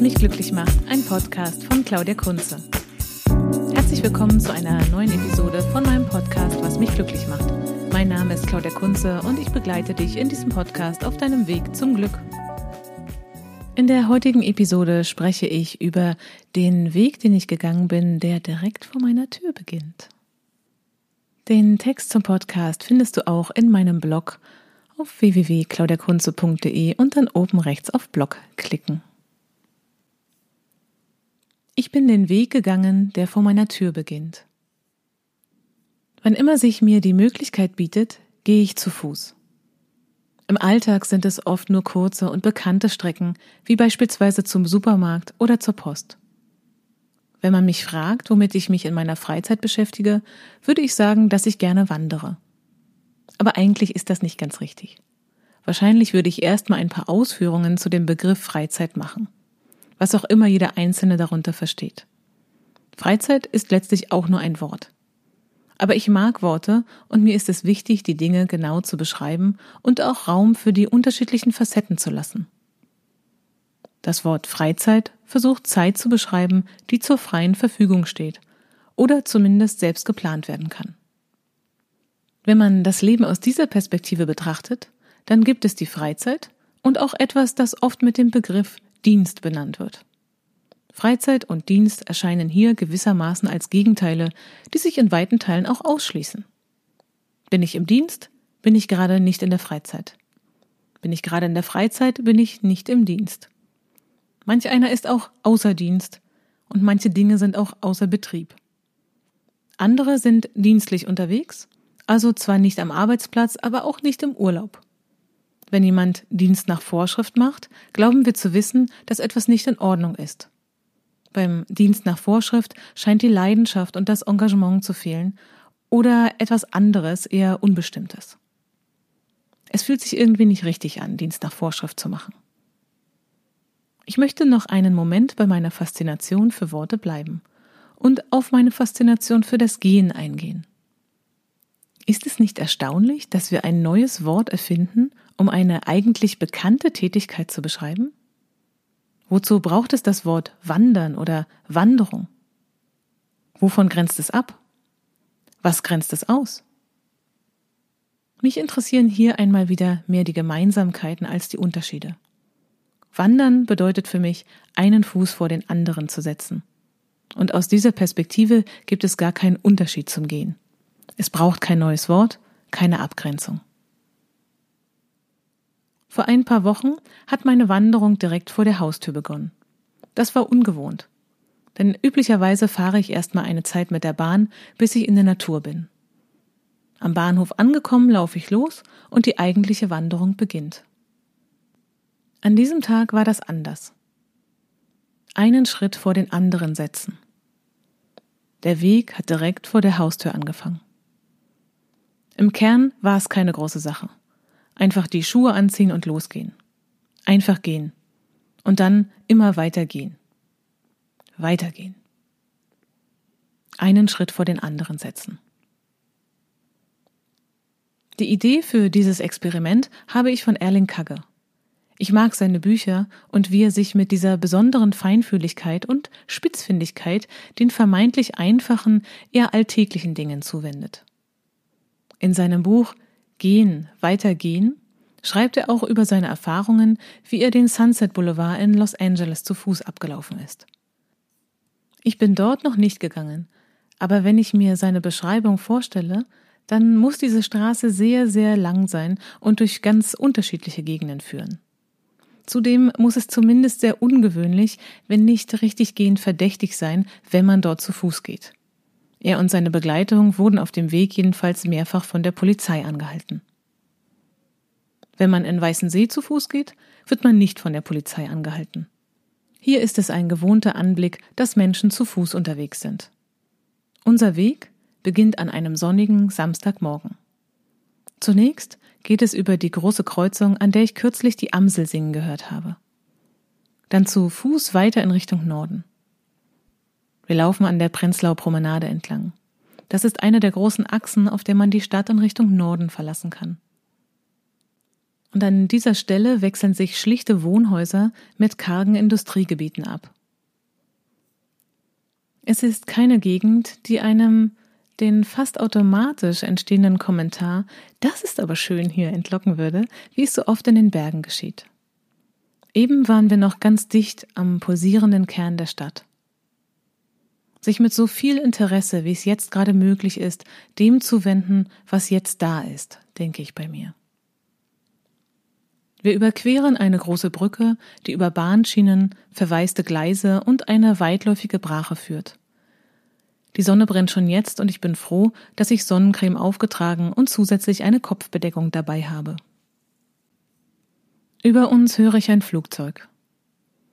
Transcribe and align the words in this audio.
mich 0.00 0.14
glücklich 0.14 0.50
macht, 0.50 0.78
ein 0.88 1.04
Podcast 1.04 1.64
von 1.64 1.84
Claudia 1.84 2.14
Kunze. 2.14 2.56
Herzlich 3.74 4.02
willkommen 4.02 4.40
zu 4.40 4.50
einer 4.50 4.82
neuen 4.86 5.10
Episode 5.12 5.60
von 5.60 5.82
meinem 5.82 6.06
Podcast, 6.06 6.58
was 6.62 6.78
mich 6.78 6.94
glücklich 6.94 7.26
macht. 7.28 7.52
Mein 7.92 8.08
Name 8.08 8.32
ist 8.32 8.46
Claudia 8.46 8.70
Kunze 8.70 9.20
und 9.22 9.38
ich 9.38 9.50
begleite 9.50 9.92
dich 9.92 10.16
in 10.16 10.30
diesem 10.30 10.48
Podcast 10.48 11.04
auf 11.04 11.18
deinem 11.18 11.46
Weg 11.46 11.76
zum 11.76 11.96
Glück. 11.96 12.18
In 13.74 13.88
der 13.88 14.08
heutigen 14.08 14.42
Episode 14.42 15.04
spreche 15.04 15.46
ich 15.46 15.82
über 15.82 16.16
den 16.56 16.94
Weg, 16.94 17.20
den 17.20 17.34
ich 17.34 17.46
gegangen 17.46 17.86
bin, 17.86 18.20
der 18.20 18.40
direkt 18.40 18.86
vor 18.86 19.02
meiner 19.02 19.28
Tür 19.28 19.52
beginnt. 19.52 20.08
Den 21.48 21.76
Text 21.76 22.10
zum 22.10 22.22
Podcast 22.22 22.84
findest 22.84 23.18
du 23.18 23.26
auch 23.26 23.50
in 23.50 23.70
meinem 23.70 24.00
Blog 24.00 24.40
auf 24.96 25.20
www.claudiakunze.de 25.20 26.94
und 26.96 27.16
dann 27.16 27.28
oben 27.28 27.60
rechts 27.60 27.90
auf 27.90 28.08
Blog 28.08 28.38
klicken. 28.56 29.02
Ich 31.80 31.90
bin 31.90 32.06
den 32.06 32.28
Weg 32.28 32.50
gegangen, 32.50 33.10
der 33.14 33.26
vor 33.26 33.40
meiner 33.40 33.66
Tür 33.66 33.90
beginnt. 33.90 34.44
Wann 36.22 36.34
immer 36.34 36.58
sich 36.58 36.82
mir 36.82 37.00
die 37.00 37.14
Möglichkeit 37.14 37.74
bietet, 37.74 38.20
gehe 38.44 38.62
ich 38.62 38.76
zu 38.76 38.90
Fuß. 38.90 39.34
Im 40.46 40.58
Alltag 40.58 41.06
sind 41.06 41.24
es 41.24 41.46
oft 41.46 41.70
nur 41.70 41.82
kurze 41.82 42.30
und 42.30 42.42
bekannte 42.42 42.90
Strecken, 42.90 43.32
wie 43.64 43.76
beispielsweise 43.76 44.44
zum 44.44 44.66
Supermarkt 44.66 45.32
oder 45.38 45.58
zur 45.58 45.72
Post. 45.72 46.18
Wenn 47.40 47.52
man 47.52 47.64
mich 47.64 47.82
fragt, 47.82 48.28
womit 48.28 48.54
ich 48.54 48.68
mich 48.68 48.84
in 48.84 48.92
meiner 48.92 49.16
Freizeit 49.16 49.62
beschäftige, 49.62 50.20
würde 50.62 50.82
ich 50.82 50.94
sagen, 50.94 51.30
dass 51.30 51.46
ich 51.46 51.56
gerne 51.56 51.88
wandere. 51.88 52.36
Aber 53.38 53.56
eigentlich 53.56 53.96
ist 53.96 54.10
das 54.10 54.20
nicht 54.20 54.36
ganz 54.36 54.60
richtig. 54.60 54.98
Wahrscheinlich 55.64 56.12
würde 56.12 56.28
ich 56.28 56.42
erstmal 56.42 56.78
ein 56.78 56.90
paar 56.90 57.08
Ausführungen 57.08 57.78
zu 57.78 57.88
dem 57.88 58.04
Begriff 58.04 58.38
Freizeit 58.38 58.98
machen. 58.98 59.28
Was 60.00 60.14
auch 60.14 60.24
immer 60.24 60.46
jeder 60.46 60.78
Einzelne 60.78 61.18
darunter 61.18 61.52
versteht. 61.52 62.06
Freizeit 62.96 63.46
ist 63.46 63.70
letztlich 63.70 64.10
auch 64.10 64.28
nur 64.28 64.40
ein 64.40 64.60
Wort. 64.60 64.90
Aber 65.76 65.94
ich 65.94 66.08
mag 66.08 66.42
Worte 66.42 66.84
und 67.08 67.22
mir 67.22 67.36
ist 67.36 67.50
es 67.50 67.64
wichtig, 67.64 68.02
die 68.02 68.16
Dinge 68.16 68.46
genau 68.46 68.80
zu 68.80 68.96
beschreiben 68.96 69.58
und 69.82 70.00
auch 70.00 70.26
Raum 70.26 70.54
für 70.54 70.72
die 70.72 70.88
unterschiedlichen 70.88 71.52
Facetten 71.52 71.98
zu 71.98 72.10
lassen. 72.10 72.46
Das 74.00 74.24
Wort 74.24 74.46
Freizeit 74.46 75.12
versucht 75.26 75.66
Zeit 75.66 75.98
zu 75.98 76.08
beschreiben, 76.08 76.64
die 76.90 76.98
zur 76.98 77.18
freien 77.18 77.54
Verfügung 77.54 78.06
steht 78.06 78.40
oder 78.96 79.26
zumindest 79.26 79.80
selbst 79.80 80.06
geplant 80.06 80.48
werden 80.48 80.70
kann. 80.70 80.94
Wenn 82.44 82.56
man 82.56 82.84
das 82.84 83.02
Leben 83.02 83.26
aus 83.26 83.38
dieser 83.38 83.66
Perspektive 83.66 84.24
betrachtet, 84.24 84.90
dann 85.26 85.44
gibt 85.44 85.66
es 85.66 85.74
die 85.74 85.86
Freizeit 85.86 86.50
und 86.82 86.98
auch 86.98 87.12
etwas, 87.18 87.54
das 87.54 87.82
oft 87.82 88.02
mit 88.02 88.16
dem 88.16 88.30
Begriff 88.30 88.76
Dienst 89.04 89.42
benannt 89.42 89.78
wird. 89.78 90.04
Freizeit 90.92 91.44
und 91.44 91.68
Dienst 91.68 92.08
erscheinen 92.08 92.48
hier 92.48 92.74
gewissermaßen 92.74 93.48
als 93.48 93.70
Gegenteile, 93.70 94.30
die 94.74 94.78
sich 94.78 94.98
in 94.98 95.12
weiten 95.12 95.38
Teilen 95.38 95.66
auch 95.66 95.84
ausschließen. 95.84 96.44
Bin 97.48 97.62
ich 97.62 97.74
im 97.74 97.86
Dienst, 97.86 98.30
bin 98.62 98.74
ich 98.74 98.88
gerade 98.88 99.20
nicht 99.20 99.42
in 99.42 99.50
der 99.50 99.58
Freizeit. 99.58 100.16
Bin 101.00 101.12
ich 101.12 101.22
gerade 101.22 101.46
in 101.46 101.54
der 101.54 101.62
Freizeit, 101.62 102.24
bin 102.24 102.38
ich 102.38 102.62
nicht 102.62 102.88
im 102.88 103.04
Dienst. 103.04 103.48
Manch 104.44 104.68
einer 104.68 104.90
ist 104.90 105.08
auch 105.08 105.30
außer 105.42 105.74
Dienst 105.74 106.20
und 106.68 106.82
manche 106.82 107.10
Dinge 107.10 107.38
sind 107.38 107.56
auch 107.56 107.72
außer 107.80 108.06
Betrieb. 108.06 108.54
Andere 109.78 110.18
sind 110.18 110.50
dienstlich 110.54 111.06
unterwegs 111.06 111.68
also 112.10 112.32
zwar 112.32 112.58
nicht 112.58 112.80
am 112.80 112.90
Arbeitsplatz, 112.90 113.56
aber 113.62 113.84
auch 113.84 114.02
nicht 114.02 114.24
im 114.24 114.32
Urlaub. 114.32 114.80
Wenn 115.70 115.84
jemand 115.84 116.26
Dienst 116.30 116.68
nach 116.68 116.82
Vorschrift 116.82 117.36
macht, 117.36 117.70
glauben 117.92 118.26
wir 118.26 118.34
zu 118.34 118.52
wissen, 118.52 118.90
dass 119.06 119.20
etwas 119.20 119.48
nicht 119.48 119.66
in 119.66 119.78
Ordnung 119.78 120.16
ist. 120.16 120.50
Beim 121.32 121.64
Dienst 121.68 122.06
nach 122.06 122.18
Vorschrift 122.18 122.74
scheint 122.96 123.22
die 123.22 123.28
Leidenschaft 123.28 123.96
und 123.96 124.08
das 124.08 124.22
Engagement 124.22 124.84
zu 124.84 124.92
fehlen 124.92 125.38
oder 125.88 126.32
etwas 126.38 126.64
anderes, 126.72 127.26
eher 127.26 127.62
Unbestimmtes. 127.62 128.36
Es 129.68 129.84
fühlt 129.84 130.00
sich 130.00 130.16
irgendwie 130.16 130.46
nicht 130.46 130.64
richtig 130.64 131.00
an, 131.00 131.16
Dienst 131.16 131.44
nach 131.44 131.52
Vorschrift 131.52 132.00
zu 132.00 132.08
machen. 132.08 132.34
Ich 134.06 134.18
möchte 134.18 134.44
noch 134.44 134.66
einen 134.66 134.94
Moment 134.94 135.36
bei 135.36 135.46
meiner 135.46 135.70
Faszination 135.70 136.50
für 136.50 136.72
Worte 136.72 136.98
bleiben 136.98 137.42
und 137.94 138.32
auf 138.32 138.50
meine 138.50 138.72
Faszination 138.72 139.44
für 139.44 139.58
das 139.58 139.78
Gehen 139.78 140.10
eingehen. 140.10 140.66
Ist 142.06 142.26
es 142.26 142.40
nicht 142.40 142.58
erstaunlich, 142.58 143.30
dass 143.30 143.52
wir 143.52 143.64
ein 143.64 143.82
neues 143.82 144.24
Wort 144.24 144.48
erfinden, 144.48 145.12
um 145.40 145.48
eine 145.48 145.86
eigentlich 145.86 146.38
bekannte 146.38 146.92
Tätigkeit 146.92 147.50
zu 147.50 147.62
beschreiben? 147.62 148.12
Wozu 149.30 149.60
braucht 149.60 149.94
es 149.94 150.02
das 150.02 150.26
Wort 150.26 150.54
wandern 150.62 151.16
oder 151.16 151.46
Wanderung? 151.66 152.28
Wovon 153.58 153.88
grenzt 153.88 154.18
es 154.18 154.30
ab? 154.30 154.58
Was 155.62 155.82
grenzt 155.82 156.12
es 156.12 156.28
aus? 156.28 156.62
Mich 158.42 158.58
interessieren 158.58 159.08
hier 159.08 159.38
einmal 159.38 159.70
wieder 159.70 160.04
mehr 160.06 160.24
die 160.24 160.34
Gemeinsamkeiten 160.34 161.26
als 161.26 161.48
die 161.48 161.56
Unterschiede. 161.56 162.16
Wandern 163.14 163.64
bedeutet 163.64 164.08
für 164.08 164.18
mich, 164.18 164.44
einen 164.74 165.04
Fuß 165.04 165.32
vor 165.32 165.48
den 165.48 165.66
anderen 165.70 166.10
zu 166.10 166.20
setzen. 166.20 166.64
Und 167.34 167.54
aus 167.54 167.66
dieser 167.66 167.92
Perspektive 167.92 168.62
gibt 168.84 169.04
es 169.04 169.16
gar 169.16 169.32
keinen 169.32 169.56
Unterschied 169.56 170.10
zum 170.10 170.28
Gehen. 170.28 170.56
Es 171.16 171.30
braucht 171.30 171.62
kein 171.62 171.78
neues 171.78 172.10
Wort, 172.10 172.40
keine 172.70 173.00
Abgrenzung. 173.00 173.62
Vor 176.10 176.26
ein 176.26 176.44
paar 176.44 176.64
Wochen 176.64 176.96
hat 177.28 177.44
meine 177.44 177.68
Wanderung 177.68 178.18
direkt 178.18 178.50
vor 178.50 178.64
der 178.64 178.80
Haustür 178.80 179.14
begonnen. 179.14 179.52
Das 180.16 180.34
war 180.34 180.50
ungewohnt. 180.50 181.08
Denn 181.78 181.96
üblicherweise 182.04 182.66
fahre 182.66 182.98
ich 182.98 183.10
erstmal 183.12 183.44
eine 183.44 183.62
Zeit 183.62 183.92
mit 183.92 184.02
der 184.02 184.12
Bahn, 184.12 184.48
bis 184.76 184.96
ich 184.96 185.06
in 185.06 185.14
der 185.14 185.22
Natur 185.22 185.60
bin. 185.60 185.88
Am 186.98 187.14
Bahnhof 187.14 187.52
angekommen 187.58 188.10
laufe 188.10 188.38
ich 188.38 188.50
los 188.50 188.82
und 189.08 189.24
die 189.24 189.38
eigentliche 189.38 189.88
Wanderung 189.88 190.34
beginnt. 190.34 190.82
An 192.40 192.56
diesem 192.56 192.80
Tag 192.80 193.12
war 193.12 193.24
das 193.24 193.40
anders. 193.40 193.92
Einen 195.34 195.64
Schritt 195.64 195.94
vor 195.94 196.12
den 196.12 196.32
anderen 196.32 196.74
setzen. 196.74 197.18
Der 198.64 198.80
Weg 198.80 199.16
hat 199.16 199.30
direkt 199.30 199.68
vor 199.68 199.80
der 199.80 199.98
Haustür 199.98 200.34
angefangen. 200.34 200.80
Im 202.36 202.52
Kern 202.52 202.92
war 203.00 203.16
es 203.16 203.28
keine 203.28 203.52
große 203.52 203.78
Sache. 203.78 204.10
Einfach 204.80 205.06
die 205.06 205.22
Schuhe 205.22 205.52
anziehen 205.52 205.92
und 205.92 206.06
losgehen. 206.06 206.54
Einfach 207.26 207.60
gehen. 207.60 207.92
Und 208.64 208.80
dann 208.80 209.10
immer 209.26 209.56
weitergehen. 209.56 210.16
Weitergehen. 211.36 211.94
Einen 213.76 214.08
Schritt 214.08 214.30
vor 214.30 214.46
den 214.46 214.58
anderen 214.58 214.96
setzen. 214.96 215.38
Die 218.20 218.30
Idee 218.30 218.62
für 218.62 218.88
dieses 218.88 219.20
Experiment 219.20 219.90
habe 220.08 220.30
ich 220.30 220.42
von 220.42 220.56
Erling 220.56 220.86
Kagge. 220.86 221.16
Ich 221.98 222.10
mag 222.10 222.34
seine 222.34 222.58
Bücher 222.58 223.06
und 223.28 223.50
wie 223.50 223.64
er 223.64 223.70
sich 223.70 223.94
mit 223.94 224.10
dieser 224.10 224.38
besonderen 224.38 224.94
Feinfühligkeit 224.94 225.84
und 225.84 226.08
Spitzfindigkeit 226.26 227.28
den 227.58 227.68
vermeintlich 227.68 228.38
einfachen, 228.38 229.02
eher 229.30 229.52
alltäglichen 229.52 230.14
Dingen 230.14 230.40
zuwendet. 230.40 231.04
In 232.18 232.32
seinem 232.32 232.62
Buch 232.62 232.94
Gehen, 233.40 233.88
weitergehen 234.00 234.76
schreibt 235.22 235.56
er 235.56 235.70
auch 235.70 235.82
über 235.82 236.04
seine 236.04 236.28
Erfahrungen, 236.28 236.98
wie 237.28 237.40
er 237.40 237.50
den 237.50 237.68
Sunset 237.68 238.12
Boulevard 238.12 238.60
in 238.60 238.74
Los 238.74 238.94
Angeles 238.94 239.44
zu 239.44 239.54
Fuß 239.54 239.82
abgelaufen 239.82 240.38
ist. 240.38 240.66
Ich 242.02 242.18
bin 242.18 242.34
dort 242.34 242.64
noch 242.64 242.76
nicht 242.76 243.00
gegangen, 243.00 243.48
aber 243.98 244.24
wenn 244.24 244.38
ich 244.38 244.54
mir 244.54 244.76
seine 244.76 245.00
Beschreibung 245.00 245.58
vorstelle, 245.58 246.26
dann 246.66 246.96
muss 246.96 247.18
diese 247.18 247.42
Straße 247.42 247.90
sehr, 247.90 248.28
sehr 248.28 248.56
lang 248.56 248.88
sein 248.88 249.18
und 249.40 249.60
durch 249.60 249.82
ganz 249.82 250.14
unterschiedliche 250.14 250.82
Gegenden 250.82 251.20
führen. 251.20 251.60
Zudem 252.46 252.92
muss 252.98 253.16
es 253.16 253.26
zumindest 253.26 253.80
sehr 253.80 254.02
ungewöhnlich, 254.02 254.78
wenn 255.08 255.24
nicht 255.24 255.62
richtig 255.62 255.94
gehend 255.94 256.20
verdächtig 256.20 256.76
sein, 256.76 257.06
wenn 257.30 257.46
man 257.46 257.62
dort 257.62 257.80
zu 257.80 257.92
Fuß 257.92 258.22
geht. 258.22 258.52
Er 259.20 259.38
und 259.38 259.50
seine 259.50 259.70
Begleitung 259.70 260.38
wurden 260.38 260.58
auf 260.58 260.72
dem 260.72 260.90
Weg 260.92 261.16
jedenfalls 261.16 261.64
mehrfach 261.64 262.04
von 262.04 262.22
der 262.22 262.32
Polizei 262.32 262.84
angehalten. 262.84 263.42
Wenn 265.18 265.28
man 265.28 265.44
in 265.44 265.60
Weißensee 265.60 266.08
zu 266.08 266.22
Fuß 266.22 266.48
geht, 266.48 266.74
wird 267.06 267.22
man 267.22 267.36
nicht 267.36 267.60
von 267.60 267.74
der 267.74 267.82
Polizei 267.82 268.28
angehalten. 268.28 268.88
Hier 269.60 269.82
ist 269.82 269.98
es 269.98 270.08
ein 270.08 270.30
gewohnter 270.30 270.74
Anblick, 270.74 271.18
dass 271.36 271.54
Menschen 271.54 271.90
zu 271.90 272.06
Fuß 272.06 272.34
unterwegs 272.34 272.80
sind. 272.80 273.10
Unser 274.04 274.34
Weg 274.36 274.70
beginnt 275.02 275.38
an 275.38 275.50
einem 275.50 275.76
sonnigen 275.76 276.30
Samstagmorgen. 276.30 277.18
Zunächst 278.20 278.78
geht 279.02 279.20
es 279.20 279.34
über 279.34 279.58
die 279.58 279.70
große 279.70 280.04
Kreuzung, 280.04 280.56
an 280.56 280.72
der 280.72 280.82
ich 280.82 280.94
kürzlich 280.94 281.36
die 281.36 281.52
Amsel 281.52 281.86
singen 281.86 282.14
gehört 282.14 282.50
habe. 282.50 282.76
Dann 283.90 284.06
zu 284.06 284.30
Fuß 284.30 284.72
weiter 284.72 285.02
in 285.02 285.10
Richtung 285.10 285.46
Norden. 285.46 285.84
Wir 287.30 287.36
laufen 287.36 287.64
an 287.64 287.78
der 287.78 287.90
Prenzlauer 287.90 288.34
Promenade 288.34 288.88
entlang. 288.88 289.32
Das 289.88 290.02
ist 290.02 290.20
eine 290.20 290.40
der 290.40 290.50
großen 290.50 290.84
Achsen, 290.90 291.28
auf 291.28 291.44
der 291.44 291.54
man 291.54 291.70
die 291.70 291.80
Stadt 291.80 292.10
in 292.10 292.18
Richtung 292.18 292.56
Norden 292.56 292.90
verlassen 292.90 293.30
kann. 293.30 293.58
Und 295.32 295.44
an 295.44 295.68
dieser 295.68 295.94
Stelle 295.94 296.42
wechseln 296.42 296.74
sich 296.74 296.98
schlichte 296.98 297.44
Wohnhäuser 297.44 298.10
mit 298.36 298.58
kargen 298.58 298.96
Industriegebieten 298.96 299.84
ab. 299.84 300.12
Es 302.42 302.64
ist 302.64 302.88
keine 302.88 303.20
Gegend, 303.20 303.86
die 303.86 304.00
einem 304.00 304.56
den 304.98 305.22
fast 305.22 305.60
automatisch 305.60 306.42
entstehenden 306.42 306.98
Kommentar, 306.98 307.64
das 308.00 308.24
ist 308.24 308.40
aber 308.40 308.56
schön 308.56 308.90
hier, 308.90 309.10
entlocken 309.10 309.56
würde, 309.56 309.84
wie 310.16 310.24
es 310.24 310.34
so 310.34 310.46
oft 310.46 310.66
in 310.66 310.74
den 310.74 310.90
Bergen 310.90 311.22
geschieht. 311.22 311.64
Eben 312.74 313.06
waren 313.06 313.30
wir 313.30 313.36
noch 313.36 313.60
ganz 313.60 313.86
dicht 313.86 314.26
am 314.34 314.58
pulsierenden 314.58 315.28
Kern 315.28 315.56
der 315.56 315.66
Stadt. 315.66 316.04
Sich 317.60 317.78
mit 317.78 317.92
so 317.92 318.06
viel 318.06 318.38
Interesse, 318.38 319.04
wie 319.04 319.12
es 319.12 319.24
jetzt 319.24 319.50
gerade 319.50 319.74
möglich 319.74 320.18
ist, 320.18 320.44
dem 320.78 321.00
zu 321.00 321.24
wenden, 321.24 321.68
was 321.86 322.10
jetzt 322.10 322.40
da 322.42 322.62
ist, 322.62 322.98
denke 323.18 323.42
ich 323.42 323.54
bei 323.54 323.68
mir. 323.68 323.94
Wir 326.02 326.14
überqueren 326.14 326.78
eine 326.78 326.96
große 326.96 327.28
Brücke, 327.28 327.76
die 328.06 328.12
über 328.12 328.30
Bahnschienen, 328.30 329.14
verwaiste 329.30 329.84
Gleise 329.84 330.42
und 330.44 330.68
eine 330.68 330.98
weitläufige 330.98 331.58
Brache 331.58 331.96
führt. 331.96 332.38
Die 333.56 333.62
Sonne 333.62 333.84
brennt 333.84 334.10
schon 334.10 334.28
jetzt 334.28 334.60
und 334.60 334.70
ich 334.70 334.80
bin 334.80 334.94
froh, 334.94 335.32
dass 335.56 335.70
ich 335.70 335.84
Sonnencreme 335.84 336.38
aufgetragen 336.38 337.12
und 337.12 337.28
zusätzlich 337.28 337.82
eine 337.82 338.00
Kopfbedeckung 338.00 338.70
dabei 338.70 339.02
habe. 339.02 339.36
Über 341.42 341.70
uns 341.70 341.98
höre 341.98 342.14
ich 342.14 342.30
ein 342.30 342.42
Flugzeug. 342.42 343.09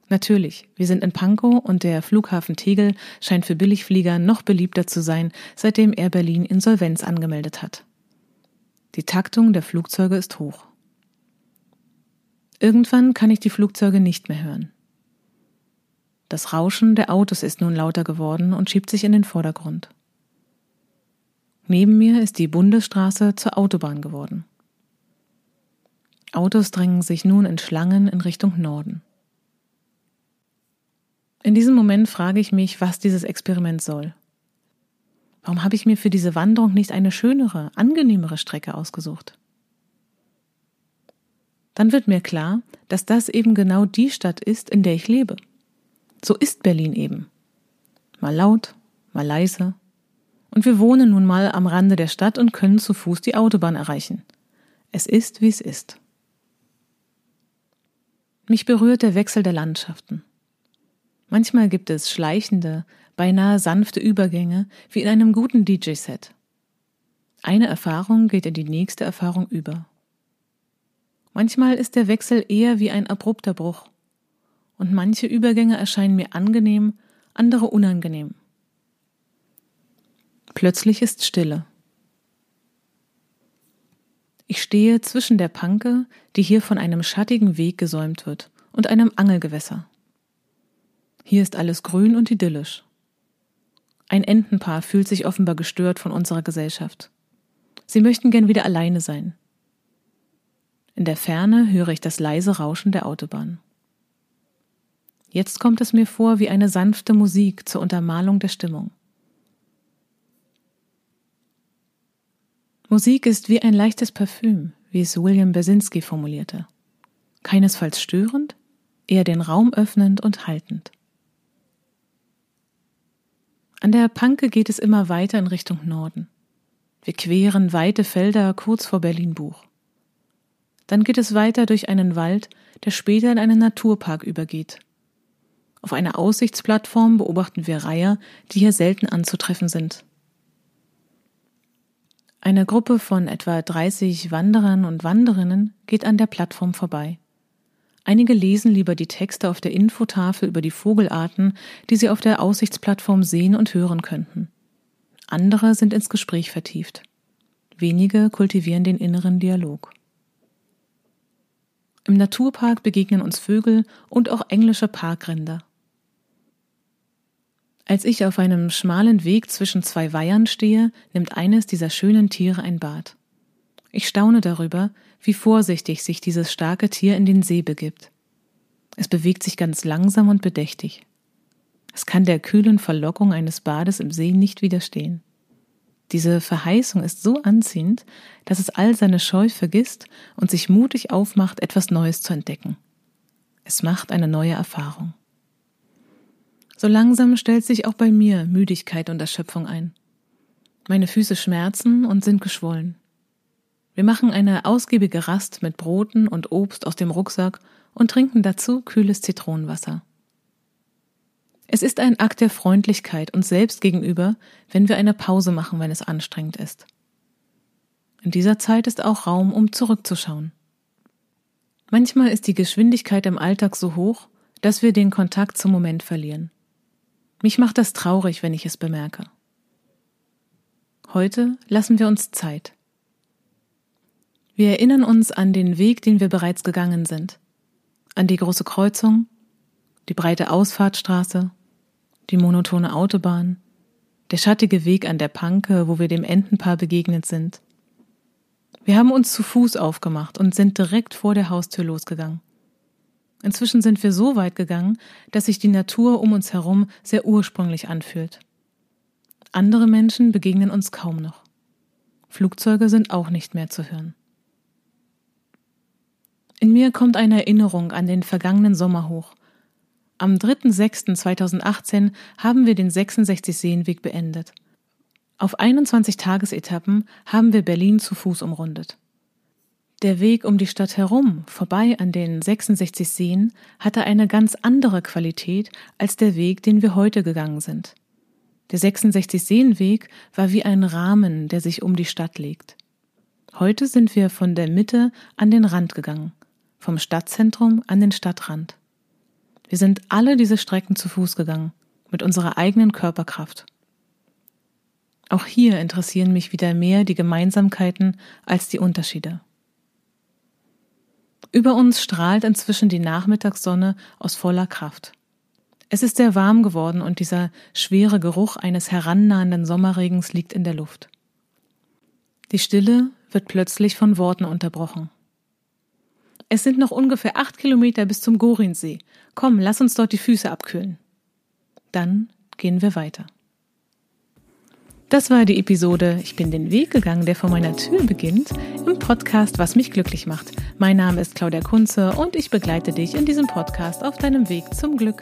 Natürlich, 0.09 0.69
wir 0.75 0.88
sind 0.88 1.04
in 1.04 1.12
Pankow 1.12 1.63
und 1.63 1.83
der 1.83 2.01
Flughafen 2.01 2.56
Tegel 2.56 2.94
scheint 3.19 3.45
für 3.45 3.56
Billigflieger 3.56 4.19
noch 4.19 4.42
beliebter 4.42 4.88
zu 4.88 5.01
sein, 5.01 5.31
seitdem 5.56 5.94
Air 5.95 6.09
Berlin 6.09 6.45
Insolvenz 6.45 7.04
angemeldet 7.04 7.62
hat. 7.62 7.83
Die 8.95 9.04
Taktung 9.04 9.51
der 9.51 9.63
Flugzeuge 9.63 10.15
ist 10.15 10.39
hoch. 10.39 10.65
Irgendwann 12.59 13.13
kann 13.13 13.30
ich 13.30 13.39
die 13.39 13.50
Flugzeuge 13.50 14.00
nicht 14.00 14.30
mehr 14.30 14.44
hören. 14.44 14.71
Das 16.30 16.53
Rauschen 16.53 16.95
der 16.95 17.12
Autos 17.12 17.44
ist 17.44 17.62
nun 17.62 17.75
lauter 17.75 18.03
geworden 18.03 18.53
und 18.53 18.69
schiebt 18.69 18.89
sich 18.89 19.03
in 19.03 19.12
den 19.12 19.24
Vordergrund. 19.24 19.89
Neben 21.68 21.98
mir 21.98 22.21
ist 22.21 22.39
die 22.39 22.48
Bundesstraße 22.48 23.36
zur 23.36 23.57
Autobahn 23.57 24.01
geworden. 24.01 24.45
Autos 26.31 26.71
drängen 26.71 27.01
sich 27.01 27.25
nun 27.25 27.45
in 27.45 27.57
Schlangen 27.57 28.07
in 28.07 28.21
Richtung 28.21 28.60
Norden. 28.60 29.01
In 31.47 31.55
diesem 31.55 31.75
Moment 31.75 32.09
frage 32.09 32.41
ich 32.41 32.51
mich, 32.51 32.81
was 32.81 32.99
dieses 32.99 33.23
Experiment 33.23 33.81
soll. 33.81 34.13
Warum 35.44 35.63
habe 35.63 35.77
ich 35.77 35.85
mir 35.85 35.95
für 35.95 36.09
diese 36.09 36.35
Wanderung 36.35 36.73
nicht 36.73 36.91
eine 36.91 37.09
schönere, 37.09 37.71
angenehmere 37.73 38.38
Strecke 38.38 38.73
ausgesucht? 38.73 39.38
Dann 41.73 41.94
wird 41.94 42.09
mir 42.09 42.19
klar, 42.19 42.63
dass 42.89 43.05
das 43.05 43.29
eben 43.29 43.55
genau 43.55 43.85
die 43.85 44.09
Stadt 44.09 44.41
ist, 44.41 44.69
in 44.69 44.83
der 44.83 44.94
ich 44.94 45.07
lebe. 45.07 45.38
So 46.21 46.35
ist 46.35 46.63
Berlin 46.63 46.91
eben. 46.91 47.27
Mal 48.19 48.35
laut, 48.35 48.75
mal 49.13 49.25
leise. 49.25 49.73
Und 50.53 50.65
wir 50.65 50.79
wohnen 50.79 51.11
nun 51.11 51.23
mal 51.25 51.50
am 51.53 51.65
Rande 51.65 51.95
der 51.95 52.07
Stadt 52.07 52.38
und 52.38 52.51
können 52.51 52.77
zu 52.77 52.93
Fuß 52.93 53.21
die 53.21 53.35
Autobahn 53.35 53.77
erreichen. 53.77 54.23
Es 54.91 55.05
ist, 55.05 55.39
wie 55.39 55.47
es 55.47 55.61
ist. 55.61 55.97
Mich 58.50 58.65
berührt 58.65 59.01
der 59.01 59.15
Wechsel 59.15 59.43
der 59.43 59.53
Landschaften. 59.53 60.25
Manchmal 61.29 61.69
gibt 61.69 61.89
es 61.89 62.09
schleichende, 62.09 62.85
beinahe 63.15 63.59
sanfte 63.59 64.00
Übergänge 64.00 64.68
wie 64.89 65.01
in 65.01 65.09
einem 65.09 65.33
guten 65.33 65.65
DJ-Set. 65.65 66.33
Eine 67.44 67.68
Erfahrung 67.68 68.27
geht 68.27 68.45
in 68.45 68.53
die 68.53 68.63
nächste 68.63 69.03
Erfahrung 69.03 69.47
über. 69.47 69.88
Manchmal 71.33 71.75
ist 71.75 71.95
der 71.95 72.07
Wechsel 72.07 72.45
eher 72.47 72.79
wie 72.79 72.91
ein 72.91 73.07
abrupter 73.07 73.53
Bruch 73.53 73.89
und 74.77 74.94
manche 74.94 75.27
Übergänge 75.27 75.77
erscheinen 75.77 76.15
mir 76.15 76.33
angenehm, 76.33 76.94
andere 77.33 77.65
unangenehm. 77.65 78.35
Plötzlich 80.53 81.01
ist 81.01 81.25
Stille. 81.25 81.65
Ich 84.47 84.62
stehe 84.62 85.01
zwischen 85.01 85.38
der 85.38 85.50
Panke, 85.50 86.06
die 86.35 86.41
hier 86.41 86.62
von 86.62 86.77
einem 86.77 87.03
schattigen 87.03 87.57
Weg 87.57 87.77
gesäumt 87.77 88.25
wird, 88.25 88.50
und 88.71 88.88
einem 88.88 89.12
Angelgewässer. 89.15 89.88
Hier 91.29 91.41
ist 91.41 91.57
alles 91.57 91.83
grün 91.83 92.15
und 92.15 92.31
idyllisch. 92.31 92.85
Ein 94.07 94.24
Entenpaar 94.24 94.81
fühlt 94.81 95.09
sich 95.09 95.25
offenbar 95.25 95.56
gestört 95.56 96.00
von 96.00 96.13
unserer 96.13 96.41
Gesellschaft. 96.41 97.12
Sie 97.85 98.00
möchten 98.00 98.31
gern 98.31 98.47
wieder 98.47 98.63
alleine 98.63 99.01
sein. 99.01 99.33
In 100.95 101.03
der 101.03 101.18
Ferne 101.18 101.69
höre 101.69 101.89
ich 101.89 102.00
das 102.00 102.21
leise 102.21 102.59
Rauschen 102.59 102.94
der 102.94 103.06
Autobahn. 103.06 103.59
Jetzt 105.29 105.59
kommt 105.59 105.81
es 105.81 105.91
mir 105.91 106.07
vor 106.07 106.39
wie 106.39 106.47
eine 106.47 106.69
sanfte 106.69 107.13
Musik 107.13 107.68
zur 107.68 107.81
Untermalung 107.81 108.39
der 108.39 108.47
Stimmung. 108.47 108.91
Musik 112.88 113.25
ist 113.25 113.50
wie 113.50 113.62
ein 113.62 113.74
leichtes 113.74 114.13
Parfüm, 114.13 114.71
wie 114.91 115.01
es 115.01 115.21
William 115.21 115.51
Bersinski 115.51 116.01
formulierte. 116.01 116.69
Keinesfalls 117.44 118.01
störend, 118.01 118.56
eher 119.07 119.25
den 119.25 119.41
Raum 119.41 119.74
öffnend 119.74 120.24
und 120.24 120.47
haltend. 120.47 120.94
An 123.88 123.94
der 123.94 124.10
Panke 124.10 124.50
geht 124.50 124.68
es 124.68 124.80
immer 124.80 125.07
weiter 125.07 125.39
in 125.39 125.48
Richtung 125.48 125.80
Norden. 125.86 126.28
Wir 127.04 127.13
queren 127.13 127.72
weite 127.72 128.04
Felder 128.04 128.54
kurz 128.54 128.86
vor 128.86 129.00
Berlin-Buch. 129.00 129.63
Dann 130.88 131.06
geht 131.06 131.18
es 131.18 131.34
weiter 131.34 131.66
durch 131.66 131.88
einen 131.88 132.18
Wald, 132.18 132.50
der 132.84 132.92
später 132.92 133.31
in 133.31 133.39
einen 133.39 133.60
Naturpark 133.60 134.24
übergeht, 134.24 134.80
auf 135.81 135.94
einer 135.94 136.19
Aussichtsplattform 136.19 137.18
beobachten 137.18 137.66
wir 137.66 137.78
Reiher, 137.78 138.19
die 138.51 138.60
hier 138.60 138.74
selten 138.74 139.07
anzutreffen 139.07 139.69
sind. 139.69 140.04
Eine 142.42 142.66
Gruppe 142.66 143.00
von 143.00 143.30
etwa 143.30 143.62
30 143.62 144.31
Wanderern 144.31 144.84
und 144.84 145.06
Wanderinnen 145.06 145.74
geht 145.86 146.04
an 146.04 146.18
der 146.18 146.28
Plattform 146.28 146.74
vorbei. 146.74 147.19
Einige 148.07 148.31
lesen 148.31 148.71
lieber 148.71 148.95
die 148.95 149.07
Texte 149.07 149.50
auf 149.50 149.59
der 149.59 149.74
Infotafel 149.74 150.48
über 150.48 150.62
die 150.62 150.71
Vogelarten, 150.71 151.57
die 151.89 151.98
sie 151.98 152.07
auf 152.07 152.21
der 152.21 152.42
Aussichtsplattform 152.42 153.21
sehen 153.21 153.54
und 153.54 153.74
hören 153.74 154.01
könnten. 154.01 154.48
Andere 155.27 155.75
sind 155.75 155.93
ins 155.93 156.08
Gespräch 156.08 156.50
vertieft. 156.50 157.03
Wenige 157.77 158.29
kultivieren 158.29 158.86
den 158.86 158.98
inneren 158.98 159.41
Dialog. 159.41 159.91
Im 162.05 162.13
Naturpark 162.13 162.81
begegnen 162.81 163.22
uns 163.22 163.39
Vögel 163.39 163.84
und 164.08 164.29
auch 164.29 164.43
englische 164.48 164.88
Parkrinder. 164.88 165.65
Als 167.84 168.05
ich 168.05 168.24
auf 168.24 168.39
einem 168.39 168.70
schmalen 168.70 169.25
Weg 169.25 169.51
zwischen 169.51 169.84
zwei 169.84 170.13
Weihern 170.13 170.48
stehe, 170.48 170.93
nimmt 171.12 171.36
eines 171.36 171.65
dieser 171.65 171.89
schönen 171.89 172.29
Tiere 172.29 172.62
ein 172.63 172.79
Bad. 172.79 173.17
Ich 173.91 174.08
staune 174.08 174.41
darüber, 174.41 174.91
wie 175.22 175.34
vorsichtig 175.34 176.03
sich 176.03 176.22
dieses 176.22 176.51
starke 176.51 176.89
Tier 176.89 177.15
in 177.15 177.25
den 177.25 177.41
See 177.41 177.62
begibt. 177.62 178.12
Es 178.96 179.08
bewegt 179.08 179.44
sich 179.44 179.58
ganz 179.58 179.86
langsam 179.86 180.29
und 180.29 180.41
bedächtig. 180.41 181.06
Es 181.94 182.06
kann 182.06 182.25
der 182.25 182.39
kühlen 182.39 182.79
Verlockung 182.79 183.34
eines 183.34 183.62
Bades 183.62 184.00
im 184.00 184.12
See 184.12 184.32
nicht 184.32 184.62
widerstehen. 184.62 185.22
Diese 186.12 186.39
Verheißung 186.39 187.03
ist 187.03 187.22
so 187.22 187.41
anziehend, 187.41 188.06
dass 188.46 188.60
es 188.60 188.70
all 188.70 188.96
seine 188.96 189.20
Scheu 189.20 189.50
vergisst 189.50 190.06
und 190.36 190.50
sich 190.50 190.70
mutig 190.70 191.12
aufmacht, 191.12 191.60
etwas 191.62 191.89
Neues 191.89 192.22
zu 192.22 192.34
entdecken. 192.34 192.77
Es 193.63 193.84
macht 193.84 194.12
eine 194.12 194.27
neue 194.27 194.53
Erfahrung. 194.53 195.13
So 196.77 196.88
langsam 196.88 197.36
stellt 197.36 197.65
sich 197.65 197.86
auch 197.86 197.94
bei 197.94 198.12
mir 198.12 198.46
Müdigkeit 198.46 199.10
und 199.10 199.20
Erschöpfung 199.20 199.67
ein. 199.67 199.94
Meine 200.88 201.08
Füße 201.08 201.36
schmerzen 201.36 202.06
und 202.06 202.24
sind 202.24 202.41
geschwollen. 202.41 202.96
Wir 203.98 204.04
machen 204.04 204.30
eine 204.30 204.66
ausgiebige 204.66 205.27
Rast 205.27 205.63
mit 205.63 205.75
Broten 205.75 206.27
und 206.27 206.51
Obst 206.51 206.86
aus 206.86 206.96
dem 206.96 207.10
Rucksack 207.10 207.60
und 207.96 208.12
trinken 208.12 208.44
dazu 208.44 208.82
kühles 208.82 209.22
Zitronenwasser. 209.22 210.04
Es 211.66 211.82
ist 211.82 212.00
ein 212.00 212.20
Akt 212.20 212.39
der 212.42 212.51
Freundlichkeit 212.51 213.34
uns 213.34 213.50
selbst 213.50 213.82
gegenüber, 213.82 214.36
wenn 214.70 214.88
wir 214.88 214.98
eine 214.98 215.16
Pause 215.16 215.51
machen, 215.51 215.80
wenn 215.80 215.89
es 215.89 216.04
anstrengend 216.04 216.58
ist. 216.58 216.86
In 218.22 218.30
dieser 218.30 218.60
Zeit 218.60 218.86
ist 218.86 219.04
auch 219.04 219.25
Raum, 219.25 219.51
um 219.51 219.72
zurückzuschauen. 219.72 220.51
Manchmal 221.89 222.27
ist 222.27 222.46
die 222.46 222.54
Geschwindigkeit 222.54 223.25
im 223.25 223.39
Alltag 223.39 223.75
so 223.75 223.96
hoch, 223.96 224.27
dass 224.62 224.84
wir 224.84 224.94
den 224.94 225.10
Kontakt 225.10 225.58
zum 225.58 225.72
Moment 225.72 226.04
verlieren. 226.04 226.51
Mich 227.42 227.58
macht 227.58 227.80
das 227.80 227.94
traurig, 227.94 228.44
wenn 228.44 228.54
ich 228.54 228.68
es 228.68 228.77
bemerke. 228.77 229.24
Heute 231.16 231.58
lassen 231.68 231.98
wir 231.98 232.08
uns 232.08 232.30
Zeit. 232.30 232.76
Wir 234.57 234.71
erinnern 234.71 235.03
uns 235.03 235.31
an 235.31 235.53
den 235.53 235.77
Weg, 235.77 236.01
den 236.01 236.19
wir 236.19 236.29
bereits 236.29 236.63
gegangen 236.63 237.05
sind, 237.05 237.37
an 238.15 238.25
die 238.25 238.37
große 238.37 238.63
Kreuzung, 238.63 239.27
die 240.09 240.15
breite 240.15 240.49
Ausfahrtstraße, 240.49 241.51
die 242.31 242.37
monotone 242.37 242.95
Autobahn, 242.95 243.57
der 244.31 244.37
schattige 244.37 244.83
Weg 244.83 245.07
an 245.07 245.19
der 245.19 245.27
Panke, 245.27 245.87
wo 245.87 245.99
wir 245.99 246.07
dem 246.07 246.23
Entenpaar 246.23 246.75
begegnet 246.75 247.27
sind. 247.27 247.61
Wir 248.83 248.97
haben 248.97 249.11
uns 249.11 249.31
zu 249.31 249.43
Fuß 249.43 249.77
aufgemacht 249.77 250.39
und 250.39 250.55
sind 250.55 250.79
direkt 250.79 251.13
vor 251.13 251.35
der 251.35 251.51
Haustür 251.51 251.83
losgegangen. 251.83 252.41
Inzwischen 253.43 253.83
sind 253.83 254.01
wir 254.01 254.11
so 254.11 254.35
weit 254.35 254.55
gegangen, 254.55 254.97
dass 255.29 255.45
sich 255.45 255.59
die 255.59 255.67
Natur 255.67 256.19
um 256.19 256.31
uns 256.31 256.51
herum 256.51 256.89
sehr 257.03 257.25
ursprünglich 257.25 257.89
anfühlt. 257.89 258.39
Andere 259.51 259.85
Menschen 259.85 260.31
begegnen 260.31 260.71
uns 260.71 260.91
kaum 260.91 261.17
noch. 261.17 261.43
Flugzeuge 262.27 262.89
sind 262.89 263.11
auch 263.11 263.29
nicht 263.29 263.53
mehr 263.53 263.69
zu 263.69 263.91
hören. 263.91 264.15
In 266.59 266.73
mir 266.73 266.91
kommt 266.91 267.17
eine 267.17 267.39
Erinnerung 267.41 267.91
an 267.91 268.07
den 268.07 268.23
vergangenen 268.23 268.73
Sommer 268.73 269.09
hoch. 269.09 269.35
Am 270.17 270.35
3.6.2018 270.35 272.11
haben 272.37 272.65
wir 272.65 272.73
den 272.73 272.89
66 272.89 273.55
Seenweg 273.55 274.01
beendet. 274.01 274.53
Auf 275.37 275.59
21 275.59 276.17
Tagesetappen 276.17 277.05
haben 277.27 277.53
wir 277.53 277.61
Berlin 277.61 277.99
zu 277.99 278.15
Fuß 278.15 278.41
umrundet. 278.41 278.97
Der 280.01 280.19
Weg 280.19 280.45
um 280.45 280.57
die 280.57 280.67
Stadt 280.67 280.97
herum, 280.97 281.43
vorbei 281.47 281.95
an 281.99 282.11
den 282.11 282.41
66 282.41 283.07
Seen, 283.07 283.53
hatte 283.79 284.03
eine 284.03 284.27
ganz 284.27 284.55
andere 284.61 285.03
Qualität 285.03 285.71
als 285.99 286.15
der 286.15 286.35
Weg, 286.35 286.63
den 286.63 286.81
wir 286.81 286.95
heute 286.95 287.21
gegangen 287.21 287.61
sind. 287.61 287.93
Der 288.71 288.79
66 288.79 289.43
Seenweg 289.43 290.09
war 290.33 290.51
wie 290.51 290.63
ein 290.63 290.83
Rahmen, 290.83 291.47
der 291.47 291.61
sich 291.61 291.83
um 291.83 291.95
die 291.95 292.05
Stadt 292.05 292.37
legt. 292.37 292.75
Heute 293.55 293.87
sind 293.87 294.15
wir 294.15 294.29
von 294.29 294.53
der 294.55 294.69
Mitte 294.69 295.11
an 295.35 295.49
den 295.49 295.65
Rand 295.65 295.95
gegangen, 295.95 296.31
vom 296.79 296.98
Stadtzentrum 296.98 297.84
an 297.88 298.00
den 298.00 298.12
Stadtrand. 298.12 298.75
Wir 299.67 299.77
sind 299.77 300.01
alle 300.10 300.38
diese 300.38 300.57
Strecken 300.57 300.96
zu 300.96 301.10
Fuß 301.10 301.36
gegangen, 301.36 301.74
mit 302.10 302.24
unserer 302.24 302.57
eigenen 302.57 302.91
Körperkraft. 302.91 303.65
Auch 305.29 305.46
hier 305.46 305.79
interessieren 305.79 306.31
mich 306.31 306.53
wieder 306.53 306.74
mehr 306.74 307.03
die 307.03 307.15
Gemeinsamkeiten 307.15 308.17
als 308.46 308.69
die 308.69 308.79
Unterschiede. 308.79 309.41
Über 311.51 311.75
uns 311.75 312.01
strahlt 312.01 312.43
inzwischen 312.43 312.89
die 312.89 313.00
Nachmittagssonne 313.00 313.96
aus 314.19 314.36
voller 314.36 314.67
Kraft. 314.67 315.12
Es 315.89 316.03
ist 316.03 316.17
sehr 316.17 316.36
warm 316.36 316.63
geworden 316.63 317.01
und 317.01 317.19
dieser 317.19 317.51
schwere 317.74 318.19
Geruch 318.19 318.57
eines 318.57 318.91
herannahenden 318.91 319.65
Sommerregens 319.65 320.34
liegt 320.34 320.53
in 320.53 320.63
der 320.63 320.74
Luft. 320.74 321.10
Die 322.51 322.60
Stille 322.60 323.10
wird 323.31 323.48
plötzlich 323.48 323.96
von 323.96 324.17
Worten 324.17 324.46
unterbrochen. 324.46 325.10
Es 326.50 326.63
sind 326.63 326.77
noch 326.77 326.92
ungefähr 326.92 327.36
acht 327.36 327.58
Kilometer 327.58 328.06
bis 328.06 328.22
zum 328.22 328.38
Gorinsee. 328.38 329.00
Komm, 329.36 329.60
lass 329.60 329.82
uns 329.82 329.96
dort 329.96 330.13
die 330.13 330.18
Füße 330.18 330.50
abkühlen. 330.50 330.98
Dann 331.92 332.30
gehen 332.58 332.82
wir 332.82 332.96
weiter. 332.96 333.27
Das 335.10 335.30
war 335.30 335.46
die 335.46 335.58
Episode 335.58 336.20
Ich 336.22 336.36
bin 336.36 336.51
den 336.51 336.70
Weg 336.70 336.92
gegangen, 336.92 337.25
der 337.25 337.36
vor 337.36 337.50
meiner 337.50 337.75
Tür 337.75 338.04
beginnt, 338.04 338.50
im 338.86 339.00
Podcast 339.00 339.58
Was 339.58 339.75
mich 339.75 339.92
glücklich 339.92 340.27
macht. 340.27 340.51
Mein 340.80 340.98
Name 340.98 341.22
ist 341.22 341.36
Claudia 341.36 341.62
Kunze 341.62 342.12
und 342.13 342.36
ich 342.36 342.50
begleite 342.50 342.92
dich 342.92 343.16
in 343.16 343.25
diesem 343.25 343.48
Podcast 343.48 344.04
auf 344.04 344.18
deinem 344.18 344.50
Weg 344.50 344.74
zum 344.74 344.98
Glück. 344.98 345.22